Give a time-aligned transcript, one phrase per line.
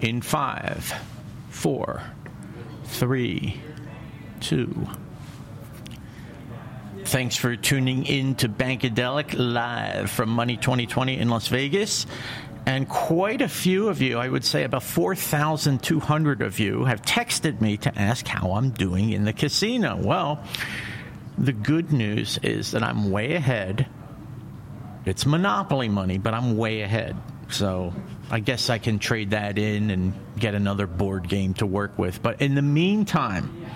[0.00, 0.94] in five,
[1.50, 2.02] four,
[2.84, 3.60] three,
[4.40, 4.88] two.
[7.04, 12.06] Thanks for tuning in to Bankadelic live from Money 2020 in Las Vegas.
[12.66, 17.60] And quite a few of you, I would say about 4,200 of you, have texted
[17.60, 19.96] me to ask how I'm doing in the casino.
[19.96, 20.44] Well,
[21.38, 23.86] the good news is that I'm way ahead.
[25.06, 27.16] It's monopoly money, but I'm way ahead.
[27.50, 27.92] So
[28.30, 32.22] I guess I can trade that in and get another board game to work with.
[32.22, 33.66] But in the meantime,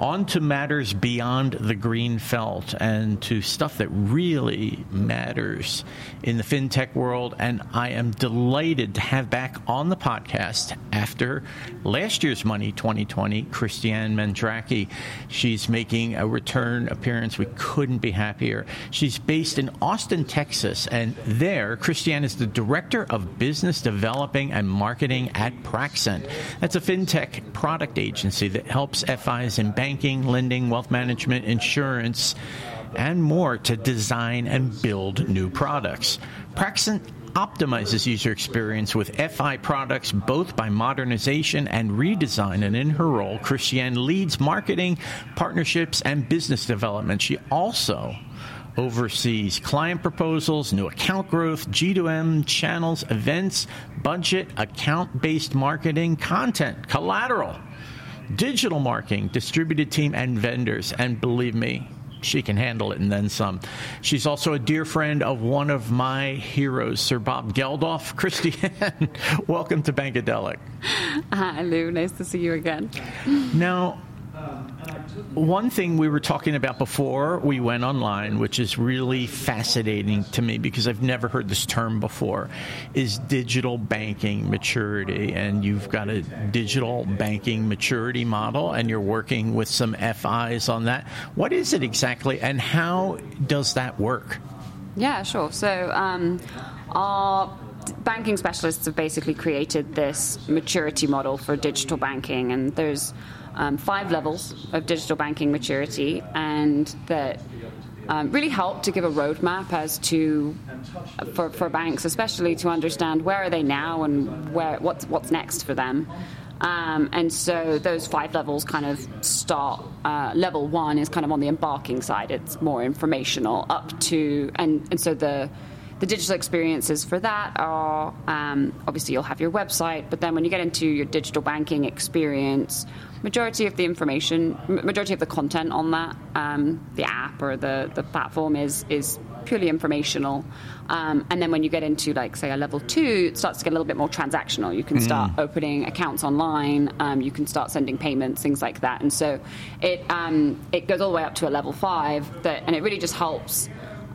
[0.00, 5.84] on to matters beyond the green felt and to stuff that really matters
[6.22, 7.34] in the fintech world.
[7.38, 11.42] And I am delighted to have back on the podcast after
[11.84, 14.88] last year's Money 2020, Kristiane Mandraki.
[15.28, 17.36] She's making a return appearance.
[17.36, 18.64] We couldn't be happier.
[18.90, 24.68] She's based in Austin, Texas, and there, Kristiane is the Director of Business Developing and
[24.68, 26.26] Marketing at Praxent.
[26.60, 32.36] That's a fintech product agency that helps FIs and banks banking, lending, wealth management, insurance,
[32.94, 36.20] and more to design and build new products.
[36.54, 42.62] Praxent optimizes user experience with FI products both by modernization and redesign.
[42.64, 44.98] And in her role, Kristiane leads marketing,
[45.34, 47.20] partnerships, and business development.
[47.20, 48.14] She also
[48.76, 53.66] oversees client proposals, new account growth, G2M, channels, events,
[54.04, 57.56] budget, account based marketing, content, collateral
[58.36, 60.92] digital marketing, distributed team, and vendors.
[60.92, 61.88] And believe me,
[62.22, 63.60] she can handle it and then some.
[64.02, 68.14] She's also a dear friend of one of my heroes, Sir Bob Geldof.
[68.16, 69.08] Kristiane,
[69.48, 70.58] welcome to Bankadelic.
[71.32, 71.90] Hi, Lou.
[71.90, 72.90] Nice to see you again.
[73.54, 74.00] Now,
[75.34, 80.42] one thing we were talking about before we went online, which is really fascinating to
[80.42, 82.48] me because I've never heard this term before,
[82.94, 85.32] is digital banking maturity.
[85.32, 90.84] And you've got a digital banking maturity model, and you're working with some FIs on
[90.84, 91.06] that.
[91.34, 94.38] What is it exactly, and how does that work?
[94.96, 95.52] Yeah, sure.
[95.52, 96.40] So, um,
[96.90, 97.56] our
[98.04, 103.14] banking specialists have basically created this maturity model for digital banking, and there's
[103.54, 107.40] um, five levels of digital banking maturity, and that
[108.08, 110.56] um, really help to give a roadmap as to
[111.34, 115.64] for, for banks, especially to understand where are they now and where what's what's next
[115.64, 116.10] for them.
[116.60, 119.82] Um, and so those five levels kind of start.
[120.04, 123.66] Uh, level one is kind of on the embarking side; it's more informational.
[123.70, 125.48] Up to and and so the
[126.00, 130.44] the digital experiences for that are um, obviously you'll have your website, but then when
[130.44, 132.86] you get into your digital banking experience,
[133.22, 137.90] majority of the information, majority of the content on that, um, the app or the,
[137.94, 140.44] the platform is is purely informational.
[140.88, 143.64] Um, and then when you get into like say a level two, it starts to
[143.64, 144.76] get a little bit more transactional.
[144.76, 145.02] You can mm.
[145.02, 146.92] start opening accounts online.
[147.00, 149.00] Um, you can start sending payments, things like that.
[149.00, 149.40] And so
[149.80, 152.42] it um, it goes all the way up to a level five.
[152.42, 153.68] That and it really just helps.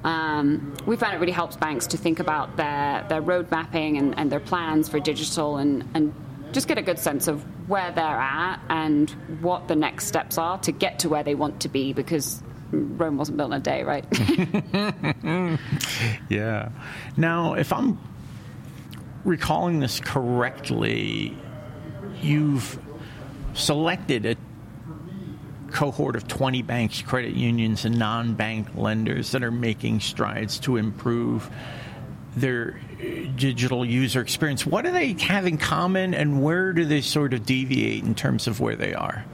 [0.04, 4.16] Um, we found it really helps banks to think about their, their road mapping and,
[4.20, 6.14] and their plans for digital and, and
[6.56, 9.10] just get a good sense of where they're at and
[9.42, 13.18] what the next steps are to get to where they want to be because Rome
[13.18, 14.06] wasn't built in a day, right?
[16.30, 16.70] yeah.
[17.18, 18.00] Now, if I'm
[19.26, 21.38] recalling this correctly,
[22.22, 22.80] you've
[23.54, 24.38] selected a
[25.72, 30.78] cohort of 20 banks, credit unions, and non bank lenders that are making strides to
[30.78, 31.50] improve
[32.36, 32.80] their
[33.36, 34.66] digital user experience.
[34.66, 38.48] What do they have in common, and where do they sort of deviate in terms
[38.48, 39.26] of where they are?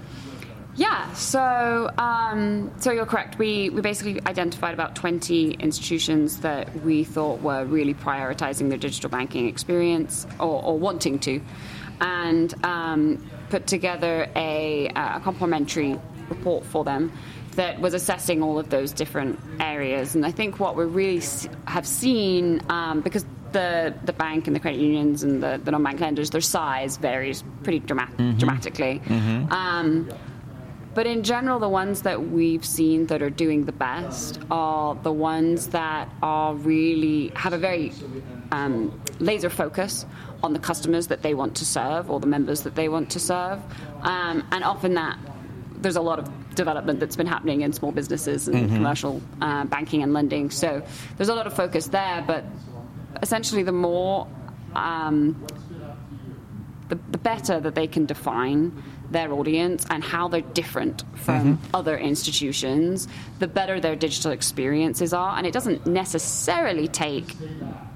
[0.75, 3.38] Yeah, so um, so you're correct.
[3.38, 9.09] We we basically identified about 20 institutions that we thought were really prioritizing their digital
[9.09, 11.41] banking experience or, or wanting to,
[12.00, 17.11] and um, put together a, a complementary report for them
[17.56, 20.16] that was assessing all of those different areas.
[20.16, 21.22] And I think what we really
[21.67, 25.99] have seen, um, because the, the bank and the credit unions and the, the non-bank
[25.99, 28.37] lenders, their size varies pretty mm-hmm.
[28.37, 29.02] dramatically.
[29.05, 29.52] Mm-hmm.
[29.52, 30.09] Um,
[30.93, 35.11] but in general, the ones that we've seen that are doing the best are the
[35.11, 37.93] ones that are really have a very
[38.52, 40.05] um, laser focus
[40.43, 43.20] on the customers that they want to serve or the members that they want to
[43.20, 43.59] serve.
[44.02, 45.17] Um, and often that
[45.78, 48.75] there's a lot of development that's been happening in small businesses and mm-hmm.
[48.75, 50.49] commercial uh, banking and lending.
[50.49, 50.81] So
[51.17, 52.43] there's a lot of focus there, but
[53.21, 54.27] essentially, the more
[54.75, 55.45] um,
[56.89, 61.75] the, the better that they can define their audience and how they're different from mm-hmm.
[61.75, 63.08] other institutions,
[63.40, 65.37] the better their digital experiences are.
[65.37, 67.35] And it doesn't necessarily take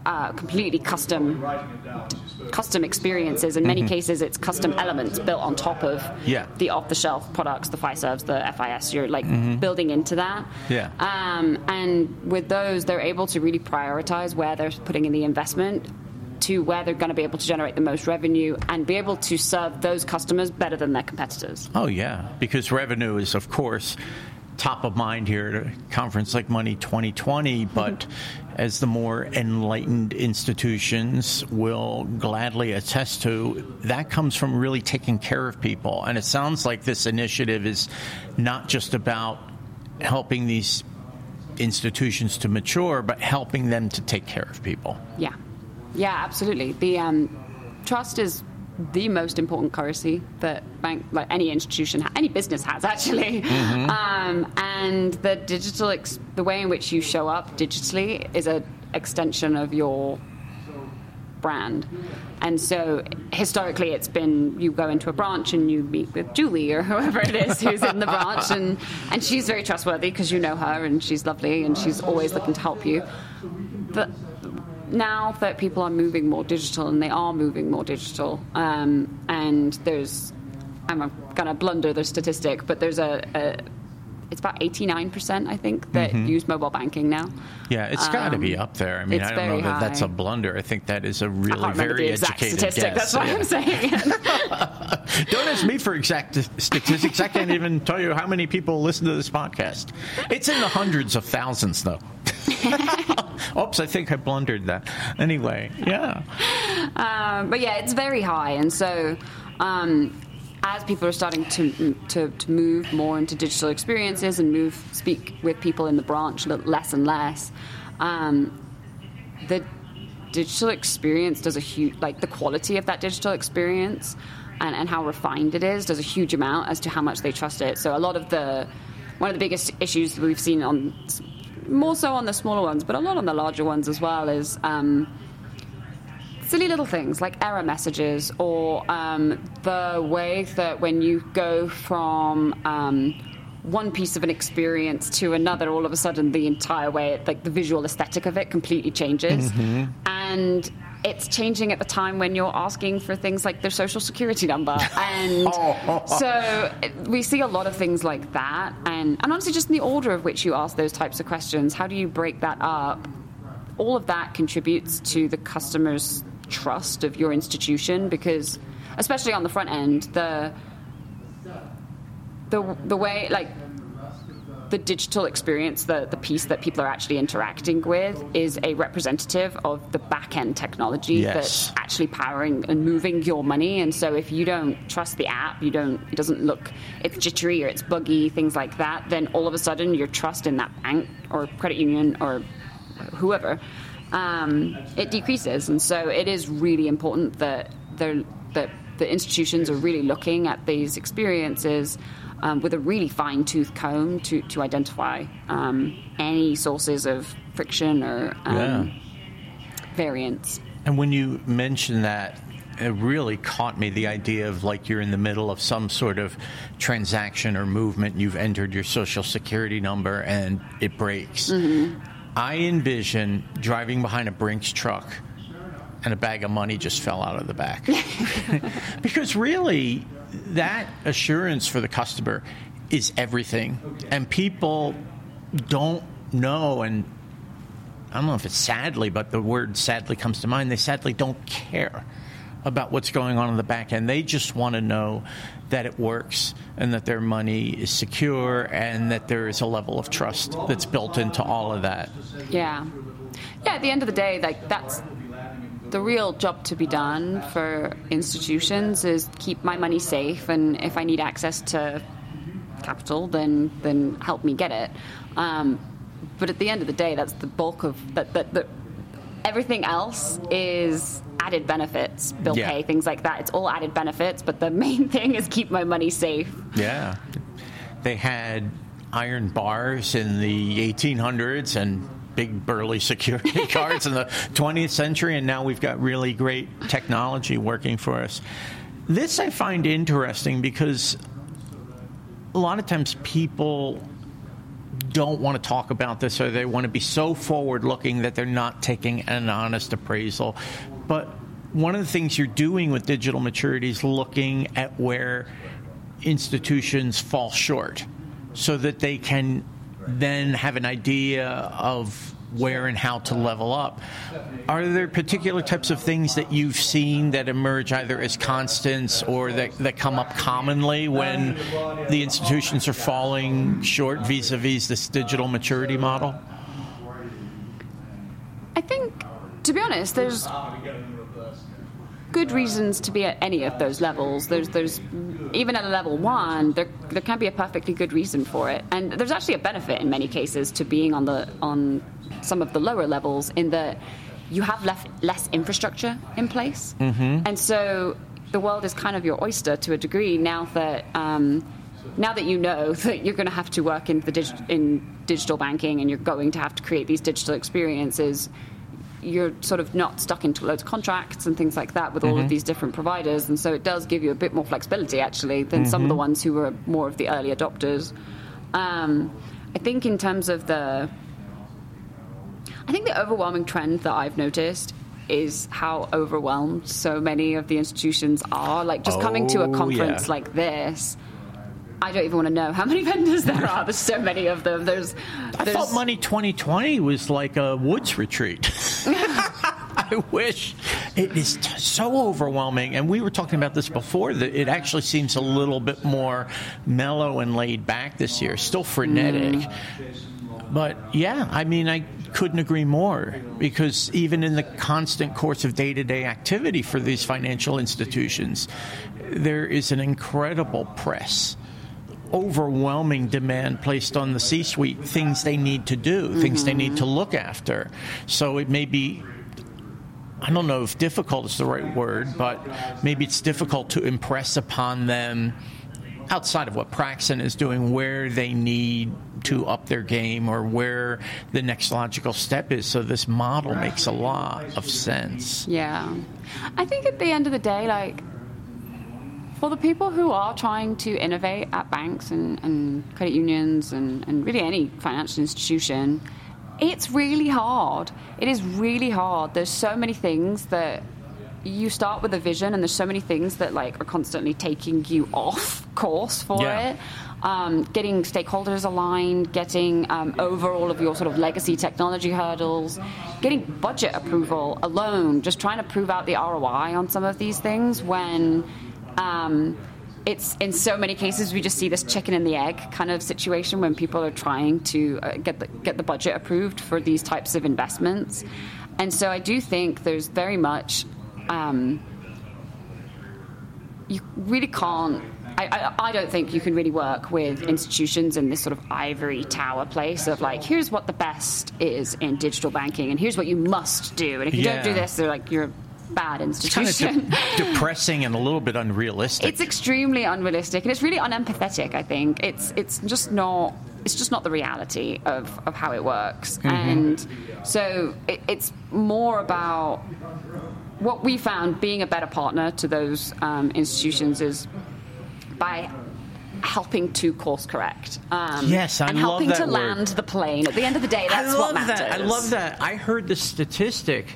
[0.06, 1.44] uh, completely custom
[2.51, 3.57] custom experiences.
[3.57, 3.88] In many mm-hmm.
[3.88, 6.45] cases, it's custom elements built on top of yeah.
[6.57, 8.94] the off-the-shelf products, the FISERVs, the FIS.
[8.94, 9.56] You're like mm-hmm.
[9.56, 10.45] building into that.
[10.69, 10.91] Yeah.
[11.00, 15.88] Um, and with those, they're able to really prioritize where they're putting in the investment
[16.45, 19.18] to where they're going to be able to generate the most revenue and be able
[19.18, 21.69] to serve those customers better than their competitors.
[21.74, 23.97] Oh, yeah, because revenue is, of course,
[24.57, 27.74] top of mind here at a conference like Money 2020, mm-hmm.
[27.74, 28.06] but
[28.56, 35.48] as the more enlightened institutions will gladly attest to, that comes from really taking care
[35.48, 36.03] of people.
[36.03, 37.89] And it sounds like this initiative is
[38.38, 39.39] not just about
[40.00, 40.83] helping these
[41.57, 44.98] institutions to mature, but helping them to take care of people.
[45.18, 45.33] Yeah.
[45.95, 46.74] Yeah, absolutely.
[46.74, 48.44] The um, trust is
[48.92, 53.42] the most important currency that bank, like any institution, any business has actually.
[53.42, 53.89] Mm-hmm.
[53.89, 58.63] Um, and the digital, ex- the way in which you show up digitally is an
[58.94, 60.19] extension of your
[61.42, 61.88] brand.
[62.41, 66.71] And so historically, it's been you go into a branch and you meet with Julie
[66.74, 68.77] or whoever it is who's in the branch, and,
[69.12, 72.53] and she's very trustworthy because you know her and she's lovely and she's always looking
[72.53, 73.03] to help you.
[73.91, 74.09] But
[74.91, 79.73] now that people are moving more digital, and they are moving more digital, um, and
[79.83, 80.33] there's,
[80.89, 80.99] I'm
[81.35, 83.57] going to blunder the statistic, but there's a, a
[84.31, 86.25] it's about 89%, I think, that mm-hmm.
[86.25, 87.30] use mobile banking now.
[87.69, 89.00] Yeah, it's got to be um, up there.
[89.00, 89.80] I mean, I don't know that high.
[89.80, 90.57] that's a blunder.
[90.57, 92.94] I think that is a really very educated statistic.
[92.94, 93.12] guess.
[93.12, 93.33] That's what yeah.
[93.36, 93.89] I'm saying.
[95.30, 97.19] don't ask me for exact statistics.
[97.19, 99.92] I can't even tell you how many people listen to this podcast.
[100.30, 102.00] It's in the hundreds of thousands, though.
[103.57, 104.89] Oops, I think I blundered that.
[105.19, 106.24] Anyway, yeah.
[106.95, 109.16] Um, but yeah, it's very high, and so.
[109.60, 110.13] Um,
[110.67, 115.35] as people are starting to, to, to, move more into digital experiences and move speak
[115.44, 117.51] with people in the branch less and less,
[118.00, 118.35] um,
[119.47, 119.63] the
[120.31, 124.15] digital experience does a huge like the quality of that digital experience
[124.59, 127.31] and, and how refined it is does a huge amount as to how much they
[127.31, 127.77] trust it.
[127.77, 128.67] So a lot of the
[129.19, 130.94] one of the biggest issues we've seen on
[131.67, 134.29] more so on the smaller ones, but a lot on the larger ones as well,
[134.29, 135.07] is um,
[136.55, 142.57] silly little things like error messages or um, the way that when you go from
[142.63, 143.13] um,
[143.63, 147.43] one piece of an experience to another, all of a sudden the entire way, like
[147.43, 149.51] the visual aesthetic of it, completely changes.
[149.51, 149.91] Mm-hmm.
[150.05, 150.71] And
[151.03, 154.77] it's changing at the time when you're asking for things like their social security number.
[154.97, 155.53] And
[156.07, 156.71] so
[157.07, 158.73] we see a lot of things like that.
[158.85, 161.73] And, and honestly, just in the order of which you ask those types of questions,
[161.73, 163.05] how do you break that up?
[163.77, 168.59] All of that contributes to the customer's trust of your institution because,
[168.97, 170.53] especially on the front end, the
[172.50, 173.50] the the way like
[174.69, 179.57] the digital experience, the, the piece that people are actually interacting with, is a representative
[179.63, 181.33] of the back end technology yes.
[181.33, 183.80] that's actually powering and moving your money.
[183.80, 186.71] And so, if you don't trust the app, you don't, it doesn't look,
[187.03, 190.48] it's jittery or it's buggy, things like that, then all of a sudden your trust
[190.48, 192.41] in that bank or credit union or
[193.13, 193.59] whoever,
[194.11, 195.69] um, it decreases.
[195.69, 200.97] And so, it is really important that that the institutions are really looking at these
[200.97, 201.97] experiences
[202.41, 208.03] um, with a really fine tooth comb to, to identify um, any sources of friction
[208.03, 209.95] or um, yeah.
[209.95, 210.59] variance.
[210.85, 212.39] And when you mention that,
[212.79, 216.19] it really caught me the idea of like you're in the middle of some sort
[216.19, 216.38] of
[216.77, 221.50] transaction or movement, you've entered your social security number and it breaks.
[221.50, 222.00] Mm-hmm.
[222.36, 225.08] I envision driving behind a Brinks truck
[226.04, 227.89] and a bag of money just fell out of the back.
[229.01, 230.06] because really,
[230.48, 232.44] that assurance for the customer
[232.89, 233.80] is everything.
[234.12, 234.94] And people
[235.68, 237.06] don't know, and
[238.12, 240.72] I don't know if it's sadly, but the word sadly comes to mind.
[240.72, 242.06] They sadly don't care
[242.63, 244.10] about what's going on in the back end.
[244.10, 245.24] They just want to know
[245.69, 250.00] that it works and that their money is secure and that there is a level
[250.00, 252.10] of trust that's built into all of that.
[252.50, 252.86] Yeah.
[253.65, 255.01] Yeah, at the end of the day, like that's
[255.89, 260.98] the real job to be done for institutions is keep my money safe, and if
[260.98, 262.01] I need access to
[262.84, 264.91] capital, then then help me get it.
[265.36, 265.79] Um,
[266.39, 268.34] but at the end of the day, that's the bulk of that.
[268.34, 268.67] That, that
[269.43, 272.69] everything else is added benefits, bill yeah.
[272.69, 273.39] pay, things like that.
[273.39, 276.53] It's all added benefits, but the main thing is keep my money safe.
[276.75, 277.15] Yeah,
[278.03, 278.69] they had
[279.13, 285.47] iron bars in the 1800s and big burly security guards in the 20th century, and
[285.47, 288.41] now we've got really great technology working for us.
[289.07, 291.15] This I find interesting because
[292.55, 294.01] a lot of times people
[295.09, 298.35] don't want to talk about this or they want to be so forward looking that
[298.35, 300.55] they're not taking an honest appraisal.
[301.07, 301.27] But
[301.74, 305.47] one of the things you're doing with digital maturity is looking at where
[306.24, 308.05] institutions fall short
[308.53, 309.63] so that they can
[310.07, 314.00] then have an idea of where and how to level up.
[314.69, 319.51] Are there particular types of things that you've seen that emerge either as constants or
[319.51, 321.55] that, that come up commonly when
[322.09, 326.35] the institutions are falling short vis a vis this digital maturity model?
[328.77, 329.24] I think,
[329.65, 330.48] to be honest, there's
[332.31, 334.48] good reasons to be at any of those levels.
[334.48, 335.00] There's, there's
[335.53, 338.84] even at a level one, there, there can be a perfectly good reason for it,
[338.91, 342.03] and there's actually a benefit in many cases to being on the on
[342.41, 343.98] some of the lower levels in that
[344.51, 347.41] you have left less infrastructure in place, mm-hmm.
[347.45, 348.15] and so
[348.51, 351.05] the world is kind of your oyster to a degree now that.
[351.15, 351.65] Um,
[352.17, 355.01] now that you know that you're going to have to work in the dig- in
[355.25, 358.48] digital banking and you're going to have to create these digital experiences,
[359.25, 362.34] you're sort of not stuck into loads of contracts and things like that with all
[362.34, 362.41] mm-hmm.
[362.41, 363.50] of these different providers.
[363.50, 365.89] And so it does give you a bit more flexibility, actually, than mm-hmm.
[365.89, 366.20] some of the mm-hmm.
[366.20, 368.13] ones who were more of the early adopters.
[368.74, 369.36] Um,
[369.75, 371.10] I think in terms of the.
[372.88, 374.94] I think the overwhelming trend that I've noticed
[375.27, 378.86] is how overwhelmed so many of the institutions are.
[378.86, 380.32] Like just oh, coming to a oh, conference yeah.
[380.32, 381.17] like this
[382.05, 383.83] I don't even want to know how many vendors there are.
[383.83, 384.85] There's so many of them.
[384.85, 385.13] There's.
[385.13, 385.59] there's...
[385.59, 388.71] I thought Money 2020 was like a woods retreat.
[389.07, 390.75] I wish
[391.15, 392.95] it is t- so overwhelming.
[392.95, 396.47] And we were talking about this before that it actually seems a little bit more
[396.85, 398.55] mellow and laid back this year.
[398.55, 399.67] Still frenetic.
[399.67, 400.71] Mm.
[400.71, 402.01] But yeah, I mean, I
[402.33, 407.00] couldn't agree more because even in the constant course of day to day activity for
[407.00, 408.67] these financial institutions,
[409.31, 411.57] there is an incredible press
[412.36, 416.42] overwhelming demand placed on the C suite, things they need to do, mm-hmm.
[416.42, 417.89] things they need to look after.
[418.27, 419.24] So it may be
[420.42, 422.62] I don't know if difficult is the right word, but
[423.04, 425.54] maybe it's difficult to impress upon them
[426.30, 429.12] outside of what Praxent is doing where they need
[429.46, 431.20] to up their game or where
[431.51, 432.86] the next logical step is.
[432.86, 435.68] So this model makes a lot of sense.
[435.68, 436.13] Yeah.
[436.77, 438.22] I think at the end of the day, like
[439.65, 444.24] for the people who are trying to innovate at banks and, and credit unions and,
[444.27, 446.22] and really any financial institution,
[446.79, 448.12] it's really hard.
[448.38, 449.55] It is really hard.
[449.55, 451.01] There's so many things that
[451.63, 455.03] you start with a vision, and there's so many things that like are constantly taking
[455.05, 456.91] you off course for yeah.
[456.91, 456.98] it.
[457.41, 463.00] Um, getting stakeholders aligned, getting um, over all of your sort of legacy technology hurdles,
[463.41, 467.60] getting budget approval alone, just trying to prove out the ROI on some of these
[467.60, 468.63] things when
[469.17, 469.77] um,
[470.25, 473.22] it's in so many cases we just see this chicken and the egg kind of
[473.22, 477.22] situation when people are trying to uh, get the, get the budget approved for these
[477.22, 478.43] types of investments,
[478.98, 481.05] and so I do think there's very much
[481.50, 482.03] um,
[484.07, 485.24] you really can't.
[485.57, 488.84] I, I, I, don't think you can really work with institutions in this sort of
[488.91, 493.38] ivory tower place of like, here's what the best is in digital banking, and here's
[493.38, 494.75] what you must do, and if you yeah.
[494.75, 495.72] don't do this, they're like you're
[496.12, 497.21] bad institution.
[497.21, 499.47] Kind of de- depressing and a little bit unrealistic.
[499.47, 501.95] It's extremely unrealistic, and it's really unempathetic.
[501.95, 506.03] I think it's it's just not it's just not the reality of, of how it
[506.03, 506.67] works, mm-hmm.
[506.67, 507.27] and
[507.63, 510.00] so it, it's more about
[511.00, 514.67] what we found being a better partner to those um, institutions is
[515.57, 515.89] by
[516.62, 518.19] helping to course correct.
[518.31, 519.71] Um, yes, I and love helping to word.
[519.71, 520.67] land the plane.
[520.67, 522.00] At the end of the day, that's what matters.
[522.00, 522.12] That.
[522.12, 522.81] I love that.
[522.81, 524.27] I heard the statistic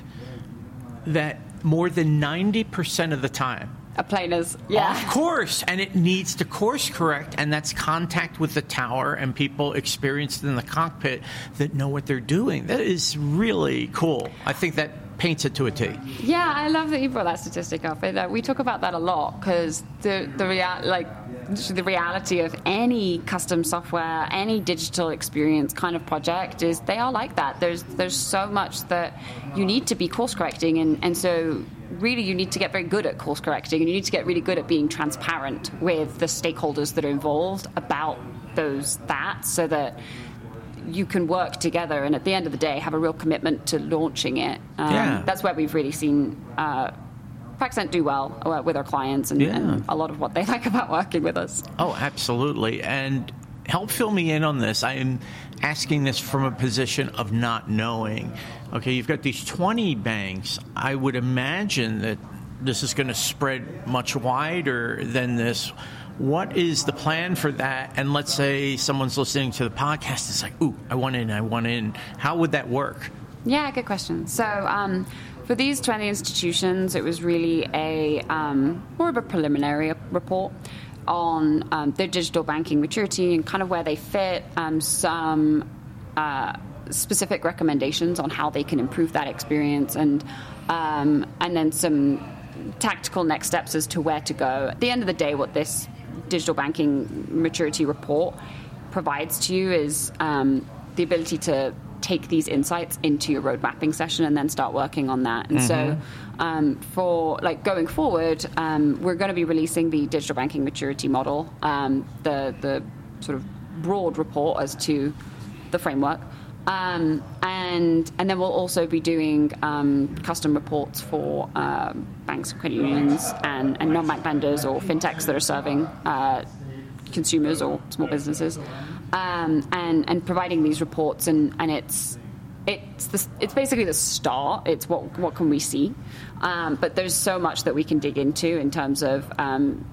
[1.06, 3.76] that more than 90% of the time.
[3.96, 4.96] A plane is, yeah.
[4.96, 9.34] Of course, and it needs to course correct, and that's contact with the tower and
[9.34, 11.22] people experienced in the cockpit
[11.58, 12.68] that know what they're doing.
[12.68, 14.30] That is really cool.
[14.46, 15.90] I think that paints it to a T.
[16.20, 18.02] Yeah, I love that you brought that statistic up.
[18.02, 21.19] uh, we talk about that a lot because the the real like
[21.50, 27.12] the reality of any custom software, any digital experience kind of project is they are
[27.12, 27.60] like that.
[27.60, 29.18] There's there's so much that
[29.56, 32.84] you need to be course correcting, and, and so really you need to get very
[32.84, 36.18] good at course correcting, and you need to get really good at being transparent with
[36.18, 38.18] the stakeholders that are involved about
[38.54, 39.98] those that, so that
[40.86, 43.66] you can work together and at the end of the day have a real commitment
[43.66, 44.60] to launching it.
[44.78, 45.22] Um, yeah.
[45.24, 46.42] That's where we've really seen.
[46.56, 46.92] Uh,
[47.60, 49.54] Praxent do well uh, with our clients and, yeah.
[49.54, 51.62] and a lot of what they like about working with us.
[51.78, 52.82] Oh, absolutely.
[52.82, 53.30] And
[53.66, 54.82] help fill me in on this.
[54.82, 55.20] I am
[55.60, 58.32] asking this from a position of not knowing.
[58.72, 60.58] Okay, you've got these 20 banks.
[60.74, 62.16] I would imagine that
[62.62, 65.68] this is going to spread much wider than this.
[66.16, 67.92] What is the plan for that?
[67.96, 71.42] And let's say someone's listening to the podcast, it's like, ooh, I want in, I
[71.42, 71.92] want in.
[72.16, 73.10] How would that work?
[73.44, 74.26] Yeah, good question.
[74.26, 75.06] So, um,
[75.50, 80.52] for these 20 institutions, it was really a um, more of a preliminary report
[81.08, 85.68] on um, their digital banking maturity and kind of where they fit, um, some
[86.16, 86.56] uh,
[86.90, 90.22] specific recommendations on how they can improve that experience, and
[90.68, 92.24] um, and then some
[92.78, 94.68] tactical next steps as to where to go.
[94.70, 95.88] At the end of the day, what this
[96.28, 98.36] digital banking maturity report
[98.92, 100.64] provides to you is um,
[100.94, 105.10] the ability to take these insights into your road mapping session and then start working
[105.10, 105.50] on that.
[105.50, 105.66] And mm-hmm.
[105.66, 105.98] so,
[106.38, 111.08] um, for like going forward, um, we're going to be releasing the digital banking maturity
[111.08, 112.82] model, um, the the
[113.20, 113.44] sort of
[113.82, 115.14] broad report as to
[115.70, 116.20] the framework.
[116.66, 121.94] Um, and and then we'll also be doing um, custom reports for uh,
[122.26, 126.44] banks, credit unions, and, and non-bank lenders or fintechs that are serving uh,
[127.12, 128.58] consumers or small businesses,
[129.12, 132.18] um, and and providing these reports and and it's
[132.66, 134.68] it's the, it's basically the start.
[134.68, 135.94] It's what what can we see,
[136.40, 139.30] um, but there's so much that we can dig into in terms of.
[139.38, 139.84] Um,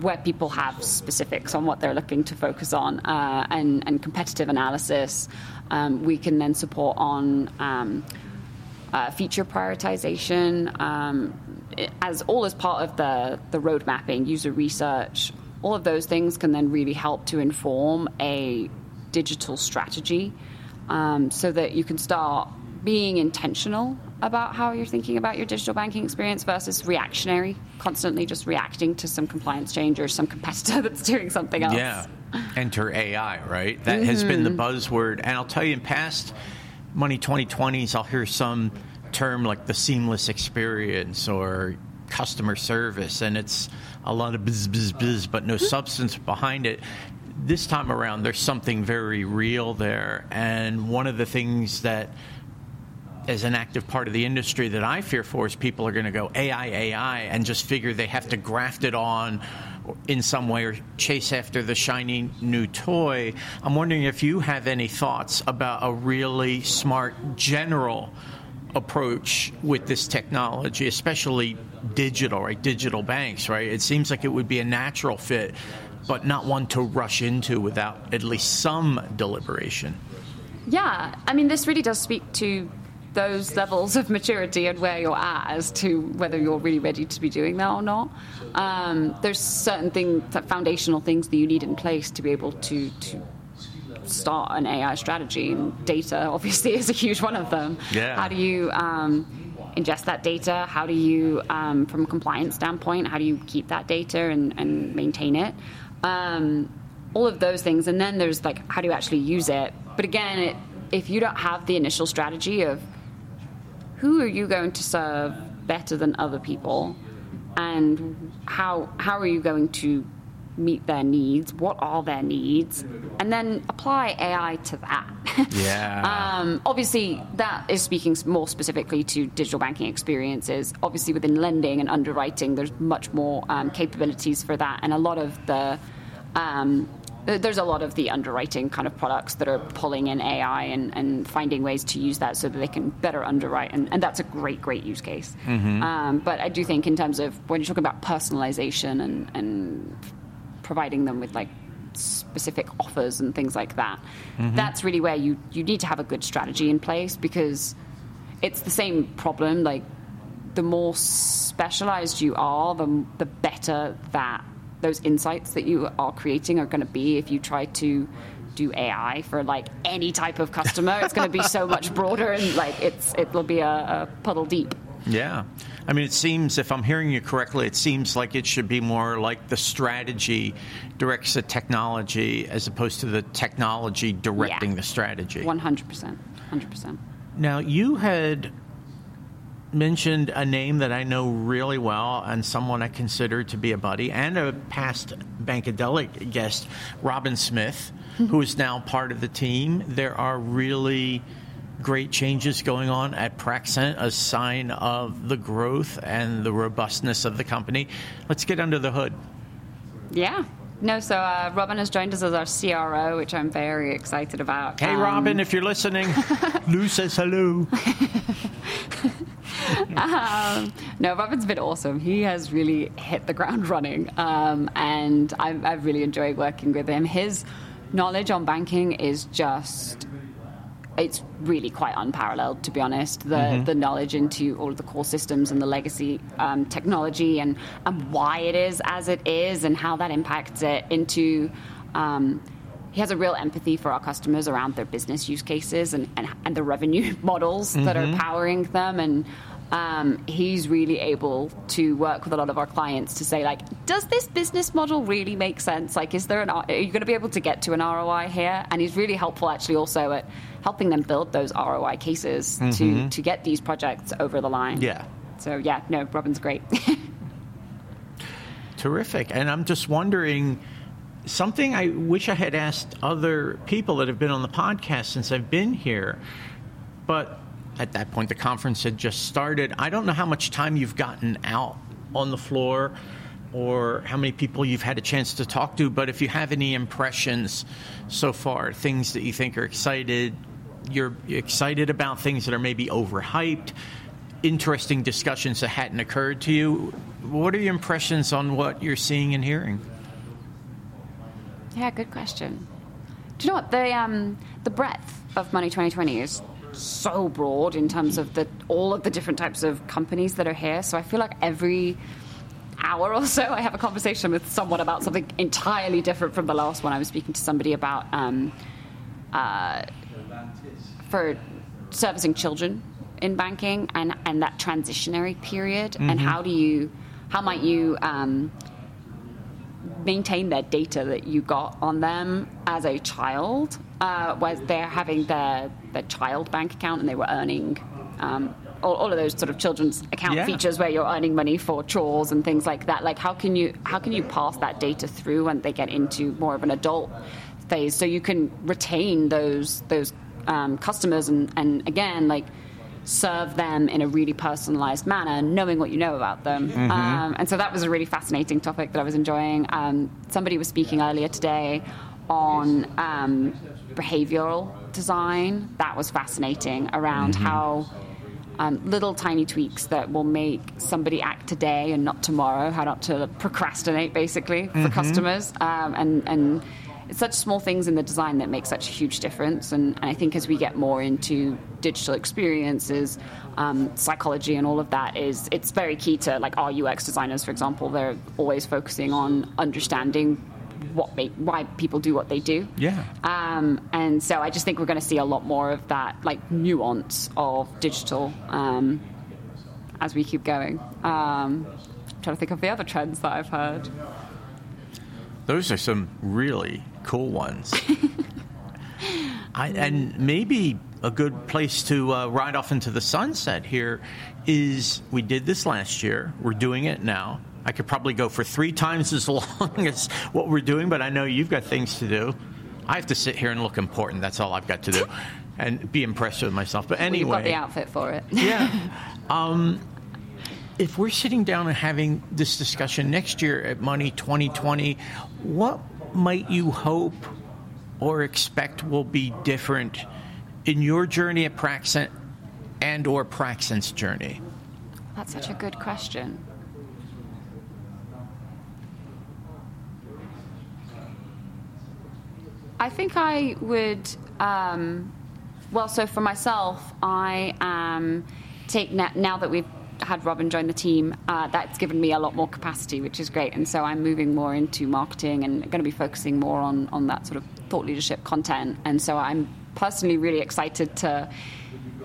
[0.00, 4.48] where people have specifics on what they're looking to focus on uh, and, and competitive
[4.48, 5.28] analysis,
[5.72, 8.04] um, we can then support on um,
[8.92, 11.34] uh, feature prioritization, um,
[12.00, 15.32] as all as part of the, the road mapping, user research,
[15.62, 18.68] all of those things can then really help to inform a
[19.12, 20.32] digital strategy
[20.88, 22.48] um, so that you can start
[22.84, 28.46] being intentional about how you're thinking about your digital banking experience versus reactionary, constantly just
[28.46, 31.74] reacting to some compliance change or some competitor that's doing something else.
[31.74, 32.06] Yeah.
[32.56, 33.82] Enter AI, right?
[33.84, 34.06] That mm-hmm.
[34.06, 34.60] has been the mm-hmm.
[34.60, 35.20] buzzword.
[35.22, 36.34] And I'll tell you, in past
[36.94, 38.72] Money 2020s, I'll hear some
[39.12, 41.76] term like the seamless experience or
[42.08, 43.68] customer service, and it's
[44.04, 46.80] a lot of buzz, buzz, buzz, but no substance behind it.
[47.44, 52.10] This time around, there's something very real there, and one of the things that
[53.28, 56.06] as an active part of the industry that I fear for is people are going
[56.06, 59.40] to go AI, AI, and just figure they have to graft it on
[60.08, 63.34] in some way or chase after the shiny new toy.
[63.62, 68.12] I'm wondering if you have any thoughts about a really smart general
[68.74, 71.56] approach with this technology, especially
[71.94, 72.60] digital, right?
[72.60, 73.68] Digital banks, right?
[73.68, 75.54] It seems like it would be a natural fit,
[76.06, 79.98] but not one to rush into without at least some deliberation.
[80.66, 82.70] Yeah, I mean, this really does speak to
[83.14, 87.20] those levels of maturity and where you're at as to whether you're really ready to
[87.20, 88.10] be doing that or not.
[88.54, 92.90] Um, there's certain things, foundational things that you need in place to be able to,
[92.90, 93.22] to
[94.04, 95.52] start an AI strategy.
[95.52, 97.78] And data, obviously, is a huge one of them.
[97.90, 98.16] Yeah.
[98.16, 99.26] How do you um,
[99.76, 100.66] ingest that data?
[100.68, 104.54] How do you, um, from a compliance standpoint, how do you keep that data and,
[104.58, 105.54] and maintain it?
[106.02, 106.72] Um,
[107.14, 107.88] all of those things.
[107.88, 109.72] And then there's like, how do you actually use it?
[109.96, 110.56] But again, it,
[110.90, 112.82] if you don't have the initial strategy of
[113.96, 115.34] who are you going to serve
[115.66, 116.96] better than other people,
[117.56, 120.04] and how how are you going to
[120.56, 121.52] meet their needs?
[121.54, 122.82] What are their needs?
[123.20, 125.08] And then apply AI to that.
[125.52, 126.40] Yeah.
[126.40, 130.74] um, obviously, that is speaking more specifically to digital banking experiences.
[130.82, 135.18] Obviously, within lending and underwriting, there's much more um, capabilities for that, and a lot
[135.18, 135.78] of the
[136.34, 136.88] um,
[137.24, 140.96] there's a lot of the underwriting kind of products that are pulling in AI and,
[140.96, 144.18] and finding ways to use that so that they can better underwrite, and, and that's
[144.18, 145.36] a great, great use case.
[145.46, 145.82] Mm-hmm.
[145.82, 149.96] Um, but I do think in terms of when you're talking about personalization and, and
[150.62, 151.48] providing them with like
[151.94, 153.98] specific offers and things like that,
[154.38, 154.56] mm-hmm.
[154.56, 157.74] that's really where you, you need to have a good strategy in place because
[158.40, 159.62] it's the same problem.
[159.62, 159.82] Like
[160.54, 164.44] the more specialized you are, the, the better that
[164.80, 168.08] those insights that you are creating are going to be if you try to
[168.54, 171.00] do AI for like any type of customer.
[171.02, 174.44] it's going to be so much broader and like it's it'll be a, a, puddle
[174.44, 174.74] deep.
[175.06, 175.44] Yeah.
[175.86, 178.80] I mean, it seems, if I'm hearing you correctly, it seems like it should be
[178.80, 180.54] more like the strategy
[180.98, 184.76] directs the technology as opposed to the technology directing yeah.
[184.76, 185.42] the strategy.
[185.42, 186.18] 100%.
[186.50, 186.98] 100%.
[187.36, 188.52] Now, you had
[189.72, 193.78] mentioned a name that I know really well and someone I consider to be a
[193.78, 196.68] buddy and a past Bankadelic guest,
[197.02, 199.82] Robin Smith, who is now part of the team.
[199.86, 201.22] There are really
[201.82, 207.36] great changes going on at Praxent, a sign of the growth and the robustness of
[207.36, 207.88] the company.
[208.28, 209.12] Let's get under the hood.
[210.10, 210.44] Yeah.
[210.80, 214.80] No, so uh, Robin has joined us as our CRO, which I'm very excited about.
[214.80, 216.12] Hey, um, Robin, if you're listening,
[216.68, 217.68] Lou says hello.
[219.96, 222.00] um, no, Robin's been awesome.
[222.00, 226.88] He has really hit the ground running, um, and I've, I've really enjoyed working with
[226.88, 227.04] him.
[227.04, 227.44] His
[227.92, 230.08] knowledge on banking is just
[230.98, 233.20] it's really quite unparalleled, to be honest.
[233.20, 233.64] The mm-hmm.
[233.64, 238.10] the knowledge into all of the core systems and the legacy um, technology and and
[238.12, 241.50] why it is as it is and how that impacts it into.
[241.94, 242.42] Um,
[242.92, 246.28] he has a real empathy for our customers around their business use cases and, and,
[246.44, 247.86] and the revenue models mm-hmm.
[247.86, 248.18] that are mm-hmm.
[248.18, 249.24] powering them and
[249.72, 253.60] um, he's really able to work with a lot of our clients to say like
[253.86, 255.96] does this business model really make sense?
[255.96, 258.28] Like is there an are you going to be able to get to an roi
[258.28, 258.66] here?
[258.70, 260.28] And he's really helpful actually also at
[260.62, 262.70] helping them build those roi cases mm-hmm.
[262.70, 264.82] to to get these projects over the line.
[264.82, 265.06] Yeah.
[265.38, 266.60] So yeah no robin's great.
[268.76, 269.34] Terrific.
[269.34, 270.60] And i'm just wondering
[271.24, 275.30] something i wish i had asked other people that have been on the podcast since
[275.30, 276.18] i've been here
[277.06, 277.38] but
[277.82, 279.74] at that point the conference had just started.
[279.78, 281.76] I don't know how much time you've gotten out
[282.14, 282.92] on the floor
[283.52, 286.52] or how many people you've had a chance to talk to, but if you have
[286.52, 287.66] any impressions
[288.08, 290.34] so far, things that you think are excited,
[290.90, 293.72] you're excited about things that are maybe overhyped,
[294.42, 296.94] interesting discussions that hadn't occurred to you.
[297.22, 299.80] What are your impressions on what you're seeing and hearing?
[301.76, 302.66] Yeah, good question.
[303.38, 307.88] Do you know what the um, the breadth of Money 2020 is so broad in
[307.88, 310.82] terms of the all of the different types of companies that are here.
[310.82, 311.96] So I feel like every
[312.82, 316.54] hour or so I have a conversation with someone about something entirely different from the
[316.54, 316.92] last one.
[316.92, 318.52] I was speaking to somebody about um,
[319.32, 319.84] uh,
[321.08, 321.36] for
[321.90, 322.82] servicing children
[323.20, 326.10] in banking and, and that transitionary period mm-hmm.
[326.10, 326.90] and how do you
[327.28, 328.50] how might you um,
[330.04, 335.24] maintain their data that you got on them as a child uh, was they're having
[335.26, 337.78] their, their child bank account and they were earning
[338.18, 340.44] um, all, all, of those sort of children's account yeah.
[340.44, 343.04] features where you're earning money for chores and things like that.
[343.04, 346.32] Like how can you how can you pass that data through when they get into
[346.32, 347.10] more of an adult
[347.68, 350.12] phase so you can retain those those
[350.48, 352.46] um, customers and, and again like
[353.04, 356.68] serve them in a really personalized manner, knowing what you know about them.
[356.68, 356.90] Mm-hmm.
[356.90, 359.66] Um, and so that was a really fascinating topic that I was enjoying.
[359.70, 361.82] Um, somebody was speaking earlier today
[362.30, 363.58] on um,
[363.94, 365.74] behavioral design.
[365.78, 367.44] That was fascinating around mm-hmm.
[367.44, 367.86] how.
[368.58, 372.70] Um, little tiny tweaks that will make somebody act today and not tomorrow.
[372.70, 374.92] How not to procrastinate, basically, for mm-hmm.
[374.92, 376.62] customers, um, and and
[377.12, 379.72] it's such small things in the design that make such a huge difference.
[379.72, 383.18] And, and I think as we get more into digital experiences,
[383.58, 387.44] um, psychology, and all of that, is it's very key to like our UX designers,
[387.44, 387.90] for example.
[387.90, 390.42] They're always focusing on understanding
[390.82, 392.66] what make, why people do what they do.
[392.76, 393.04] Yeah.
[393.24, 396.16] Um, and so I just think we're going to see a lot more of that
[396.24, 399.00] like nuance of digital um,
[400.00, 400.78] as we keep going.
[401.02, 403.88] Um, I'm trying to think of the other trends that I've heard.
[405.46, 407.74] Those are some really cool ones.
[409.54, 414.00] I, and maybe a good place to uh, ride off into the sunset here
[414.46, 416.32] is we did this last year.
[416.40, 417.40] We're doing it now.
[417.64, 421.10] I could probably go for three times as long as what we're doing, but I
[421.10, 422.34] know you've got things to do.
[422.86, 424.22] I have to sit here and look important.
[424.22, 425.06] That's all I've got to do,
[425.58, 426.88] and be impressed with myself.
[426.88, 428.24] But anyway, well, you've got the outfit for it.
[428.30, 428.90] yeah.
[429.30, 429.80] Um,
[430.78, 434.98] if we're sitting down and having this discussion next year at Money 2020,
[435.42, 435.80] what
[436.14, 437.14] might you hope
[438.00, 439.98] or expect will be different
[440.64, 442.10] in your journey at Praxent
[442.80, 444.40] and or Praxent's journey?
[445.14, 446.44] That's such a good question.
[452.82, 454.10] I think I would.
[454.40, 455.12] Um,
[455.70, 458.26] well, so for myself, I am
[458.66, 462.34] take now that we've had Robin join the team, uh, that's given me a lot
[462.34, 463.54] more capacity, which is great.
[463.54, 467.06] And so I'm moving more into marketing and going to be focusing more on, on
[467.06, 468.76] that sort of thought leadership content.
[468.84, 471.30] And so I'm personally really excited to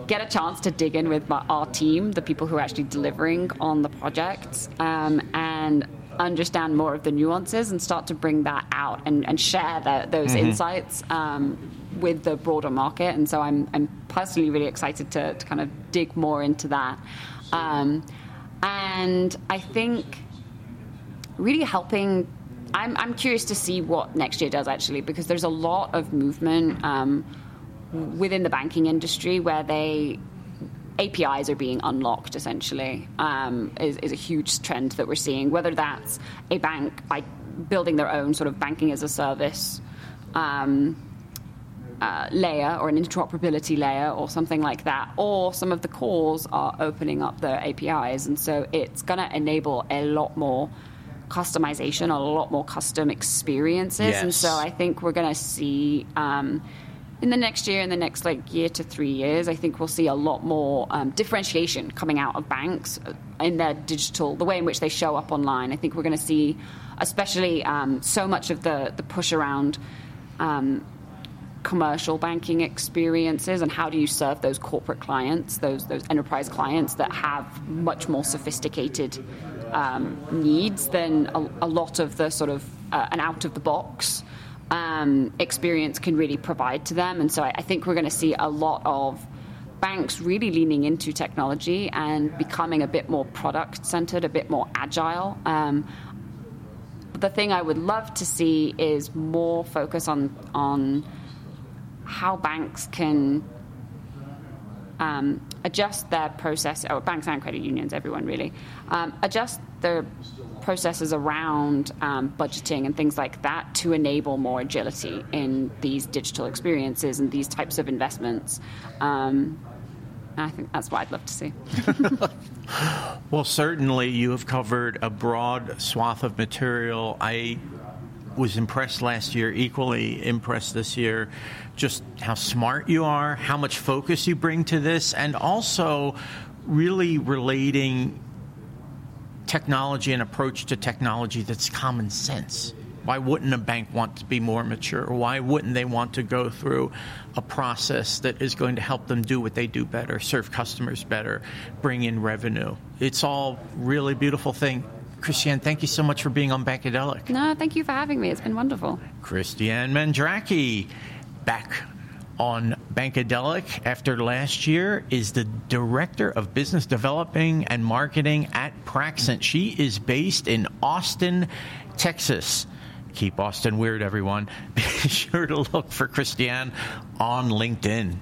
[0.05, 2.83] get a chance to dig in with my, our team, the people who are actually
[2.83, 5.87] delivering on the projects, um, and
[6.19, 10.07] understand more of the nuances and start to bring that out and, and share the,
[10.09, 10.47] those mm-hmm.
[10.47, 11.57] insights um,
[11.99, 13.15] with the broader market.
[13.15, 16.99] And so I'm, I'm personally really excited to, to kind of dig more into that.
[17.51, 18.05] Um,
[18.63, 20.17] and I think
[21.37, 22.27] really helping.
[22.73, 26.11] I'm, I'm curious to see what next year does actually, because there's a lot of
[26.11, 27.23] movement um,
[28.17, 30.19] within the banking industry where they
[30.99, 35.51] APIs are being unlocked essentially um, is, is, a huge trend that we're seeing.
[35.51, 37.21] Whether that's a bank by
[37.69, 39.81] building their own sort of banking as a service
[40.33, 40.95] um,
[42.01, 46.47] uh, layer or an interoperability layer or something like that, or some of the cores
[46.51, 50.69] are opening up their APIs, and so it's going to enable a lot more
[51.29, 54.23] customization, a lot more custom experiences, yes.
[54.23, 56.05] and so I think we're going to see.
[56.15, 56.63] Um,
[57.21, 59.87] in the next year, in the next like year to three years, I think we'll
[59.87, 62.99] see a lot more um, differentiation coming out of banks
[63.39, 65.71] in their digital, the way in which they show up online.
[65.71, 66.57] I think we're going to see,
[66.99, 69.79] especially um, so much of the the push around
[70.39, 70.85] um,
[71.63, 76.95] commercial banking experiences and how do you serve those corporate clients, those those enterprise clients
[76.95, 79.17] that have much more sophisticated
[79.71, 83.59] um, needs than a, a, lot of the sort of uh, an out of the
[83.59, 84.23] box
[84.71, 87.21] um, experience can really provide to them.
[87.21, 89.25] And so I, I think we're going to see a lot of
[89.79, 94.67] banks really leaning into technology and becoming a bit more product centered, a bit more
[94.75, 95.37] agile.
[95.45, 95.87] Um,
[97.13, 101.05] the thing I would love to see is more focus on on
[102.05, 103.43] how banks can
[104.99, 108.53] um, adjust their process, or banks and credit unions, everyone really,
[108.89, 110.05] um, adjust their
[110.67, 116.45] processes around um, budgeting and things like that to enable more agility in these digital
[116.45, 118.59] experiences and these types of investments.
[118.99, 119.57] Um,
[120.35, 121.53] I think that's what I'd love to see.
[123.31, 127.15] well, certainly you have covered a broad swath of material.
[127.21, 127.59] I
[128.35, 131.29] was impressed last year, equally impressed this year,
[131.77, 136.15] just how smart you are, how much focus you bring to this, and also
[136.65, 138.19] really relating
[139.47, 142.73] technology and approach to technology that's common sense.
[143.03, 145.05] Why wouldn't a bank want to be more mature?
[145.05, 146.91] Why wouldn't they want to go through
[147.37, 151.05] a process that is going to help them do what they do better, serve customers
[151.05, 151.41] better,
[151.81, 152.75] bring in revenue?
[152.99, 154.83] It's all really beautiful thing.
[155.21, 157.29] Kristiane, thank you so much for being on Bankadelic.
[157.29, 158.29] No, thank you for having me.
[158.29, 158.99] It's been wonderful.
[159.21, 160.87] Kristiane Mandraki,
[161.45, 161.81] back
[162.39, 169.43] on Bankadelic after last year is the Director of Business Developing and Marketing at Praxent.
[169.43, 171.47] She is based in Austin,
[171.97, 172.67] Texas.
[173.13, 174.49] Keep Austin weird, everyone.
[174.75, 176.71] Be sure to look for Kristiane
[177.19, 178.17] on LinkedIn.